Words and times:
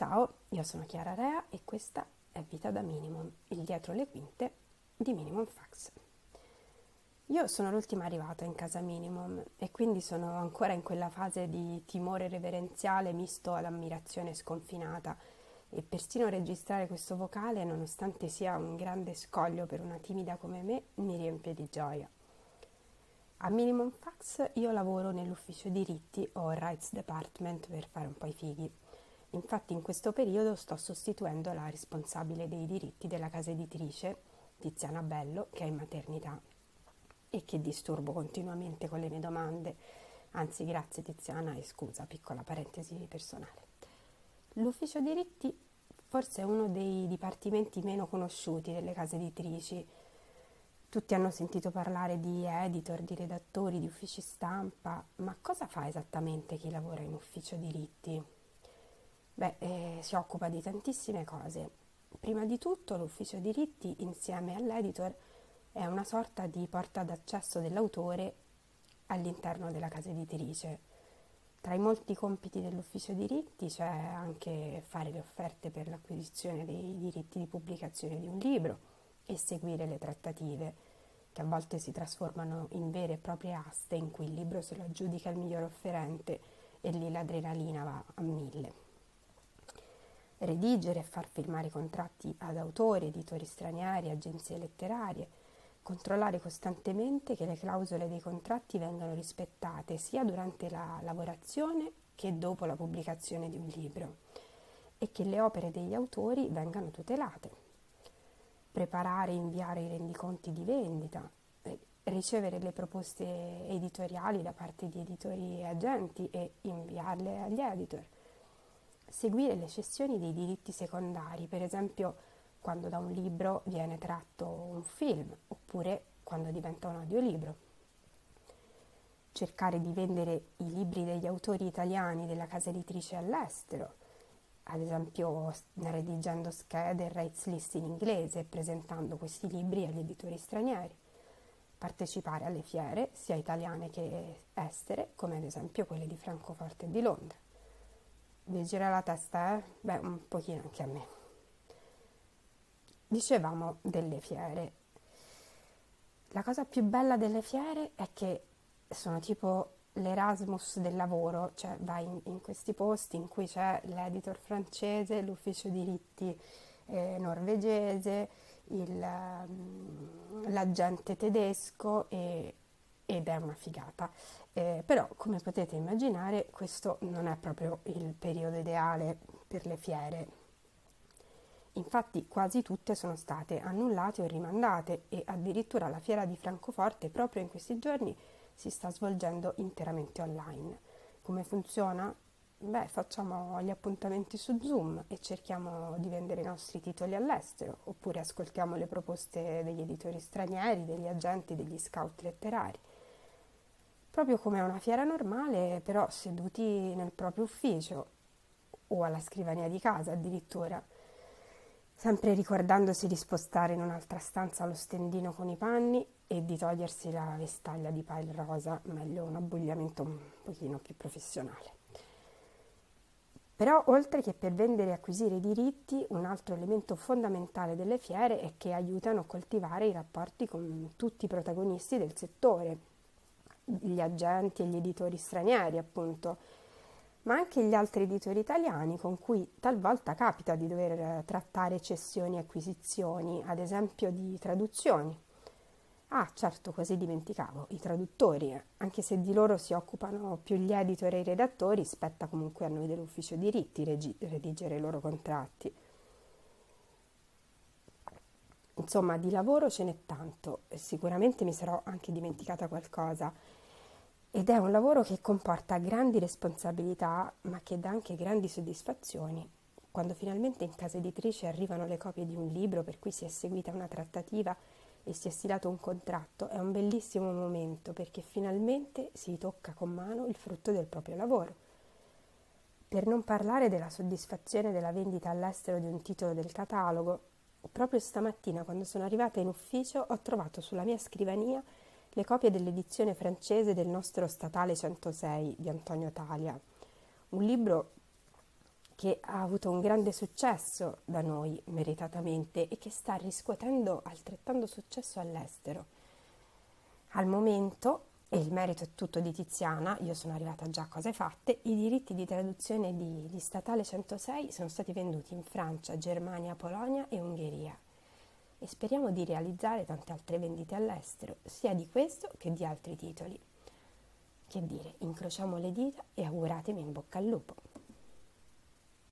Ciao, 0.00 0.32
io 0.48 0.62
sono 0.62 0.86
Chiara 0.86 1.12
Rea 1.12 1.44
e 1.50 1.60
questa 1.62 2.06
è 2.32 2.40
Vita 2.48 2.70
da 2.70 2.80
Minimum, 2.80 3.30
il 3.48 3.58
dietro 3.64 3.92
le 3.92 4.08
quinte 4.08 4.50
di 4.96 5.12
Minimum 5.12 5.44
Fax. 5.44 5.92
Io 7.26 7.46
sono 7.46 7.70
l'ultima 7.70 8.06
arrivata 8.06 8.46
in 8.46 8.54
casa 8.54 8.80
Minimum 8.80 9.44
e 9.58 9.70
quindi 9.70 10.00
sono 10.00 10.38
ancora 10.38 10.72
in 10.72 10.82
quella 10.82 11.10
fase 11.10 11.50
di 11.50 11.84
timore 11.84 12.28
reverenziale 12.28 13.12
misto 13.12 13.52
all'ammirazione 13.52 14.32
sconfinata 14.32 15.14
e 15.68 15.82
persino 15.82 16.30
registrare 16.30 16.86
questo 16.86 17.14
vocale, 17.14 17.62
nonostante 17.64 18.28
sia 18.28 18.56
un 18.56 18.76
grande 18.76 19.12
scoglio 19.12 19.66
per 19.66 19.82
una 19.82 19.98
timida 19.98 20.36
come 20.36 20.62
me, 20.62 20.82
mi 20.94 21.18
riempie 21.18 21.52
di 21.52 21.68
gioia. 21.70 22.08
A 23.36 23.50
Minimum 23.50 23.90
Fax 23.90 24.52
io 24.54 24.70
lavoro 24.70 25.10
nell'ufficio 25.10 25.68
diritti 25.68 26.26
o 26.36 26.52
Rights 26.52 26.90
Department 26.94 27.68
per 27.68 27.86
fare 27.86 28.06
un 28.06 28.16
po' 28.16 28.24
i 28.24 28.32
fighi. 28.32 28.79
Infatti 29.30 29.72
in 29.72 29.82
questo 29.82 30.12
periodo 30.12 30.56
sto 30.56 30.76
sostituendo 30.76 31.52
la 31.52 31.70
responsabile 31.70 32.48
dei 32.48 32.66
diritti 32.66 33.06
della 33.06 33.30
casa 33.30 33.50
editrice, 33.50 34.22
Tiziana 34.58 35.02
Bello, 35.02 35.48
che 35.52 35.64
è 35.64 35.66
in 35.66 35.76
maternità 35.76 36.40
e 37.30 37.44
che 37.44 37.60
disturbo 37.60 38.12
continuamente 38.12 38.88
con 38.88 38.98
le 38.98 39.08
mie 39.08 39.20
domande. 39.20 39.76
Anzi, 40.32 40.64
grazie 40.64 41.02
Tiziana 41.02 41.54
e 41.54 41.62
scusa, 41.62 42.06
piccola 42.06 42.42
parentesi 42.42 42.94
personale. 43.08 43.68
L'ufficio 44.54 45.00
diritti 45.00 45.56
forse 46.08 46.40
è 46.40 46.44
uno 46.44 46.66
dei 46.66 47.06
dipartimenti 47.06 47.80
meno 47.82 48.08
conosciuti 48.08 48.72
delle 48.72 48.92
case 48.92 49.14
editrici. 49.14 49.86
Tutti 50.88 51.14
hanno 51.14 51.30
sentito 51.30 51.70
parlare 51.70 52.18
di 52.18 52.44
editor, 52.44 53.02
di 53.02 53.14
redattori, 53.14 53.78
di 53.78 53.86
uffici 53.86 54.20
stampa, 54.20 55.06
ma 55.16 55.36
cosa 55.40 55.68
fa 55.68 55.86
esattamente 55.86 56.56
chi 56.56 56.68
lavora 56.68 57.00
in 57.00 57.14
ufficio 57.14 57.54
diritti? 57.54 58.20
Beh, 59.34 59.56
eh, 59.58 59.98
si 60.02 60.14
occupa 60.14 60.48
di 60.48 60.60
tantissime 60.60 61.24
cose. 61.24 61.70
Prima 62.18 62.44
di 62.44 62.58
tutto 62.58 62.96
l'ufficio 62.96 63.38
diritti 63.38 63.96
insieme 64.00 64.54
all'editor 64.54 65.14
è 65.72 65.86
una 65.86 66.04
sorta 66.04 66.46
di 66.46 66.66
porta 66.66 67.02
d'accesso 67.02 67.60
dell'autore 67.60 68.34
all'interno 69.06 69.70
della 69.70 69.88
casa 69.88 70.10
editrice. 70.10 70.80
Tra 71.60 71.74
i 71.74 71.78
molti 71.78 72.14
compiti 72.14 72.60
dell'ufficio 72.60 73.12
diritti 73.12 73.68
c'è 73.68 73.84
anche 73.84 74.82
fare 74.86 75.10
le 75.10 75.20
offerte 75.20 75.70
per 75.70 75.88
l'acquisizione 75.88 76.64
dei 76.64 76.98
diritti 76.98 77.38
di 77.38 77.46
pubblicazione 77.46 78.18
di 78.18 78.26
un 78.26 78.38
libro 78.38 78.78
e 79.26 79.36
seguire 79.36 79.86
le 79.86 79.98
trattative, 79.98 80.74
che 81.32 81.42
a 81.42 81.44
volte 81.44 81.78
si 81.78 81.92
trasformano 81.92 82.68
in 82.70 82.90
vere 82.90 83.14
e 83.14 83.18
proprie 83.18 83.54
aste 83.54 83.94
in 83.94 84.10
cui 84.10 84.24
il 84.24 84.34
libro 84.34 84.62
se 84.62 84.76
lo 84.76 84.84
aggiudica 84.84 85.30
il 85.30 85.36
miglior 85.36 85.62
offerente 85.62 86.40
e 86.80 86.90
lì 86.90 87.10
l'adrenalina 87.10 87.84
va 87.84 88.04
a 88.14 88.22
mille. 88.22 88.79
Redigere 90.42 91.00
e 91.00 91.02
far 91.02 91.26
firmare 91.28 91.68
contratti 91.68 92.34
ad 92.38 92.56
autori, 92.56 93.08
editori 93.08 93.44
stranieri, 93.44 94.08
agenzie 94.08 94.56
letterarie, 94.56 95.28
controllare 95.82 96.40
costantemente 96.40 97.36
che 97.36 97.44
le 97.44 97.56
clausole 97.56 98.08
dei 98.08 98.20
contratti 98.20 98.78
vengano 98.78 99.12
rispettate 99.12 99.98
sia 99.98 100.24
durante 100.24 100.70
la 100.70 100.98
lavorazione 101.02 101.92
che 102.14 102.38
dopo 102.38 102.64
la 102.64 102.74
pubblicazione 102.74 103.50
di 103.50 103.58
un 103.58 103.66
libro 103.66 104.16
e 104.96 105.12
che 105.12 105.24
le 105.24 105.42
opere 105.42 105.70
degli 105.70 105.92
autori 105.92 106.48
vengano 106.48 106.90
tutelate. 106.90 107.50
Preparare 108.72 109.32
e 109.32 109.34
inviare 109.34 109.82
i 109.82 109.88
rendiconti 109.88 110.52
di 110.52 110.64
vendita, 110.64 111.30
eh, 111.62 111.78
ricevere 112.04 112.58
le 112.60 112.72
proposte 112.72 113.24
editoriali 113.68 114.40
da 114.40 114.52
parte 114.52 114.88
di 114.88 115.00
editori 115.00 115.58
e 115.58 115.64
agenti 115.66 116.30
e 116.30 116.52
inviarle 116.62 117.42
agli 117.42 117.60
editor. 117.60 118.04
Seguire 119.10 119.56
le 119.56 119.66
cessioni 119.66 120.20
dei 120.20 120.32
diritti 120.32 120.70
secondari, 120.70 121.46
per 121.46 121.62
esempio 121.62 122.14
quando 122.60 122.88
da 122.88 122.98
un 122.98 123.10
libro 123.10 123.62
viene 123.64 123.98
tratto 123.98 124.46
un 124.46 124.82
film 124.84 125.34
oppure 125.48 126.04
quando 126.22 126.50
diventa 126.50 126.88
un 126.88 126.96
audiolibro. 126.96 127.54
Cercare 129.32 129.80
di 129.80 129.92
vendere 129.92 130.50
i 130.58 130.72
libri 130.72 131.04
degli 131.04 131.26
autori 131.26 131.66
italiani 131.66 132.26
della 132.26 132.46
casa 132.46 132.70
editrice 132.70 133.16
all'estero, 133.16 133.94
ad 134.64 134.80
esempio 134.80 135.52
redigendo 135.74 136.52
schede 136.52 137.06
e 137.06 137.12
rights 137.12 137.46
list 137.46 137.74
in 137.74 137.84
inglese 137.84 138.38
e 138.38 138.44
presentando 138.44 139.16
questi 139.16 139.48
libri 139.48 139.84
agli 139.86 139.98
editori 139.98 140.38
stranieri. 140.38 140.94
Partecipare 141.76 142.44
alle 142.44 142.62
fiere, 142.62 143.10
sia 143.12 143.34
italiane 143.34 143.90
che 143.90 144.42
estere, 144.54 145.10
come 145.16 145.38
ad 145.38 145.44
esempio 145.44 145.84
quelle 145.84 146.06
di 146.06 146.16
Francoforte 146.16 146.84
e 146.86 146.90
di 146.90 147.00
Londra. 147.00 147.36
Vi 148.50 148.64
gira 148.64 148.90
la 148.90 149.00
testa, 149.02 149.56
eh? 149.56 149.62
Beh, 149.80 149.98
un 149.98 150.26
pochino 150.26 150.60
anche 150.62 150.82
a 150.82 150.86
me. 150.86 151.06
Dicevamo 153.06 153.76
delle 153.80 154.18
fiere. 154.18 154.72
La 156.30 156.42
cosa 156.42 156.64
più 156.64 156.82
bella 156.82 157.16
delle 157.16 157.42
fiere 157.42 157.92
è 157.94 158.08
che 158.12 158.42
sono 158.88 159.20
tipo 159.20 159.74
l'Erasmus 159.92 160.80
del 160.80 160.96
lavoro, 160.96 161.52
cioè 161.54 161.76
vai 161.78 162.04
in, 162.04 162.20
in 162.24 162.40
questi 162.40 162.74
posti 162.74 163.14
in 163.14 163.28
cui 163.28 163.46
c'è 163.46 163.80
l'editor 163.84 164.36
francese, 164.36 165.22
l'ufficio 165.22 165.68
diritti 165.68 166.36
eh, 166.86 167.18
norvegese, 167.20 168.28
il, 168.64 169.00
um, 169.48 170.50
l'agente 170.50 171.16
tedesco 171.16 172.10
e, 172.10 172.54
ed 173.16 173.28
è 173.28 173.36
una 173.36 173.54
figata. 173.54 174.10
Eh, 174.52 174.82
però 174.84 175.08
come 175.16 175.38
potete 175.38 175.76
immaginare 175.76 176.46
questo 176.50 176.98
non 177.02 177.26
è 177.26 177.36
proprio 177.36 177.80
il 177.84 178.14
periodo 178.18 178.56
ideale 178.56 179.18
per 179.46 179.66
le 179.66 179.76
fiere 179.76 180.40
Infatti 181.74 182.26
quasi 182.26 182.62
tutte 182.62 182.94
sono 182.96 183.14
state 183.14 183.60
annullate 183.60 184.22
o 184.22 184.26
rimandate 184.26 185.04
e 185.08 185.22
addirittura 185.26 185.88
la 185.88 186.00
fiera 186.00 186.24
di 186.24 186.36
Francoforte 186.36 187.08
proprio 187.10 187.42
in 187.42 187.48
questi 187.48 187.78
giorni 187.78 188.16
si 188.54 188.70
sta 188.70 188.90
svolgendo 188.90 189.54
interamente 189.56 190.20
online. 190.20 190.78
Come 191.22 191.44
funziona? 191.44 192.12
Beh, 192.62 192.88
facciamo 192.88 193.62
gli 193.62 193.70
appuntamenti 193.70 194.36
su 194.36 194.58
Zoom 194.60 195.04
e 195.06 195.18
cerchiamo 195.20 195.94
di 195.98 196.08
vendere 196.08 196.42
i 196.42 196.44
nostri 196.44 196.80
titoli 196.80 197.14
all'estero, 197.14 197.78
oppure 197.84 198.20
ascoltiamo 198.20 198.76
le 198.76 198.86
proposte 198.86 199.62
degli 199.64 199.80
editori 199.80 200.20
stranieri, 200.20 200.84
degli 200.84 201.06
agenti, 201.06 201.54
degli 201.54 201.78
scout 201.78 202.20
letterari. 202.20 202.78
Proprio 204.10 204.38
come 204.38 204.60
una 204.60 204.78
fiera 204.78 205.04
normale, 205.04 205.80
però 205.84 206.08
seduti 206.10 206.94
nel 206.94 207.12
proprio 207.12 207.44
ufficio 207.44 208.06
o 208.88 209.04
alla 209.04 209.20
scrivania 209.20 209.68
di 209.68 209.78
casa 209.78 210.12
addirittura 210.12 210.82
sempre 211.94 212.32
ricordandosi 212.32 213.06
di 213.06 213.14
spostare 213.14 213.74
in 213.74 213.82
un'altra 213.82 214.18
stanza 214.18 214.64
lo 214.64 214.72
stendino 214.72 215.32
con 215.32 215.48
i 215.48 215.56
panni 215.56 216.04
e 216.26 216.44
di 216.44 216.56
togliersi 216.56 217.12
la 217.12 217.34
vestaglia 217.36 217.90
di 217.90 218.02
pile 218.02 218.32
rosa, 218.32 218.80
meglio 218.84 219.24
un 219.24 219.36
abbigliamento 219.36 220.02
un 220.02 220.18
pochino 220.42 220.78
più 220.78 220.96
professionale. 220.96 221.74
Però 223.54 223.82
oltre 223.88 224.22
che 224.22 224.32
per 224.32 224.54
vendere 224.54 224.90
e 224.90 224.94
acquisire 224.94 225.34
i 225.34 225.40
diritti, 225.40 226.02
un 226.08 226.24
altro 226.24 226.54
elemento 226.54 226.96
fondamentale 226.96 227.76
delle 227.76 227.98
fiere 227.98 228.40
è 228.40 228.54
che 228.56 228.72
aiutano 228.72 229.20
a 229.20 229.24
coltivare 229.24 229.86
i 229.86 229.92
rapporti 229.92 230.46
con 230.46 230.92
tutti 230.96 231.26
i 231.26 231.28
protagonisti 231.28 231.98
del 231.98 232.16
settore, 232.16 232.78
gli 233.64 234.00
agenti 234.00 234.62
e 234.62 234.66
gli 234.66 234.76
editori 234.76 235.16
stranieri 235.16 235.78
appunto, 235.78 236.36
ma 237.22 237.34
anche 237.34 237.62
gli 237.62 237.74
altri 237.74 238.04
editori 238.04 238.40
italiani 238.40 238.98
con 238.98 239.18
cui 239.18 239.46
talvolta 239.60 240.14
capita 240.14 240.54
di 240.54 240.66
dover 240.66 240.92
eh, 240.92 241.22
trattare 241.24 241.80
cessioni 241.80 242.36
e 242.36 242.40
acquisizioni, 242.40 243.42
ad 243.44 243.58
esempio 243.58 244.10
di 244.10 244.38
traduzioni. 244.38 245.16
Ah, 246.12 246.28
certo, 246.34 246.72
quasi 246.72 246.96
dimenticavo, 246.96 247.66
i 247.70 247.78
traduttori, 247.78 248.52
eh, 248.52 248.64
anche 248.78 249.00
se 249.00 249.20
di 249.20 249.32
loro 249.32 249.56
si 249.58 249.74
occupano 249.74 250.40
più 250.42 250.56
gli 250.56 250.72
editor 250.72 251.14
e 251.14 251.20
i 251.20 251.24
redattori, 251.24 251.84
spetta 251.84 252.26
comunque 252.26 252.64
a 252.64 252.68
noi 252.68 252.88
dell'ufficio 252.88 253.36
diritti 253.36 253.84
redigere 253.84 254.76
i 254.76 254.80
loro 254.80 254.98
contratti. 254.98 255.72
Insomma, 258.92 259.18
di 259.18 259.30
lavoro 259.30 259.70
ce 259.70 259.84
n'è 259.84 259.98
tanto, 260.04 260.62
sicuramente 260.74 261.44
mi 261.44 261.52
sarò 261.52 261.80
anche 261.84 262.10
dimenticata 262.10 262.66
qualcosa 262.66 263.32
ed 264.32 264.48
è 264.48 264.56
un 264.56 264.72
lavoro 264.72 265.04
che 265.04 265.20
comporta 265.20 265.78
grandi 265.78 266.18
responsabilità, 266.18 267.32
ma 267.42 267.60
che 267.62 267.78
dà 267.78 267.88
anche 267.88 268.16
grandi 268.16 268.48
soddisfazioni. 268.48 269.48
Quando 269.92 270.14
finalmente 270.14 270.64
in 270.64 270.74
casa 270.74 270.96
editrice 270.96 271.46
arrivano 271.46 271.86
le 271.86 271.98
copie 271.98 272.26
di 272.26 272.34
un 272.34 272.48
libro 272.48 272.82
per 272.82 272.98
cui 272.98 273.12
si 273.12 273.24
è 273.24 273.28
seguita 273.28 273.70
una 273.70 273.86
trattativa 273.86 274.56
e 275.04 275.12
si 275.12 275.28
è 275.28 275.30
stilato 275.30 275.68
un 275.68 275.78
contratto, 275.78 276.48
è 276.48 276.58
un 276.58 276.72
bellissimo 276.72 277.32
momento 277.32 277.92
perché 277.92 278.22
finalmente 278.22 279.10
si 279.12 279.38
tocca 279.38 279.72
con 279.72 279.90
mano 279.90 280.26
il 280.26 280.34
frutto 280.34 280.72
del 280.72 280.86
proprio 280.86 281.14
lavoro. 281.14 281.54
Per 282.88 283.06
non 283.06 283.22
parlare 283.22 283.68
della 283.68 283.88
soddisfazione 283.88 284.72
della 284.72 284.90
vendita 284.90 285.30
all'estero 285.30 285.78
di 285.78 285.86
un 285.86 286.02
titolo 286.02 286.34
del 286.34 286.50
catalogo, 286.50 287.28
proprio 287.70 287.98
stamattina 288.00 288.64
quando 288.64 288.84
sono 288.84 289.04
arrivata 289.04 289.40
in 289.40 289.48
ufficio 289.48 290.04
ho 290.08 290.18
trovato 290.20 290.60
sulla 290.60 290.82
mia 290.82 290.98
scrivania 290.98 291.62
le 292.10 292.24
copie 292.24 292.50
dell'edizione 292.50 293.14
francese 293.14 293.74
del 293.74 293.86
nostro 293.86 294.26
statale 294.26 294.74
106 294.74 295.56
di 295.58 295.68
Antonio 295.68 296.10
Talia, 296.10 296.58
un 297.30 297.42
libro 297.44 297.92
che 298.96 299.18
ha 299.22 299.40
avuto 299.40 299.70
un 299.70 299.80
grande 299.80 300.12
successo 300.12 300.98
da 301.06 301.22
noi, 301.22 301.58
meritatamente, 301.66 302.68
e 302.68 302.76
che 302.76 302.90
sta 302.90 303.14
riscuotendo 303.14 304.02
altrettanto 304.04 304.66
successo 304.66 305.20
all'estero. 305.20 305.86
Al 307.12 307.24
momento, 307.26 308.08
e 308.32 308.38
il 308.38 308.52
merito 308.52 308.84
è 308.84 308.88
tutto 308.94 309.18
di 309.18 309.32
Tiziana, 309.32 309.98
io 310.02 310.14
sono 310.14 310.34
arrivata 310.34 310.70
già 310.70 310.82
a 310.82 310.88
cose 310.88 311.12
fatte, 311.12 311.58
i 311.62 311.74
diritti 311.74 312.14
di 312.14 312.24
traduzione 312.24 312.96
di, 312.96 313.26
di 313.26 313.40
Statale 313.40 313.82
106 313.82 314.52
sono 314.52 314.68
stati 314.68 314.92
venduti 314.92 315.34
in 315.34 315.42
Francia, 315.42 315.98
Germania, 315.98 316.54
Polonia 316.54 317.08
e 317.08 317.20
Ungheria. 317.20 317.76
E 318.60 318.66
speriamo 318.68 319.10
di 319.10 319.24
realizzare 319.24 319.84
tante 319.84 320.12
altre 320.12 320.38
vendite 320.38 320.76
all'estero, 320.76 321.38
sia 321.42 321.74
di 321.74 321.88
questo 321.88 322.30
che 322.38 322.52
di 322.52 322.64
altri 322.64 322.94
titoli. 322.94 323.36
Che 324.46 324.64
dire, 324.64 324.94
incrociamo 324.98 325.58
le 325.58 325.72
dita 325.72 326.04
e 326.14 326.24
auguratemi 326.24 326.80
in 326.80 326.92
bocca 326.92 327.18
al 327.18 327.26
lupo. 327.26 327.69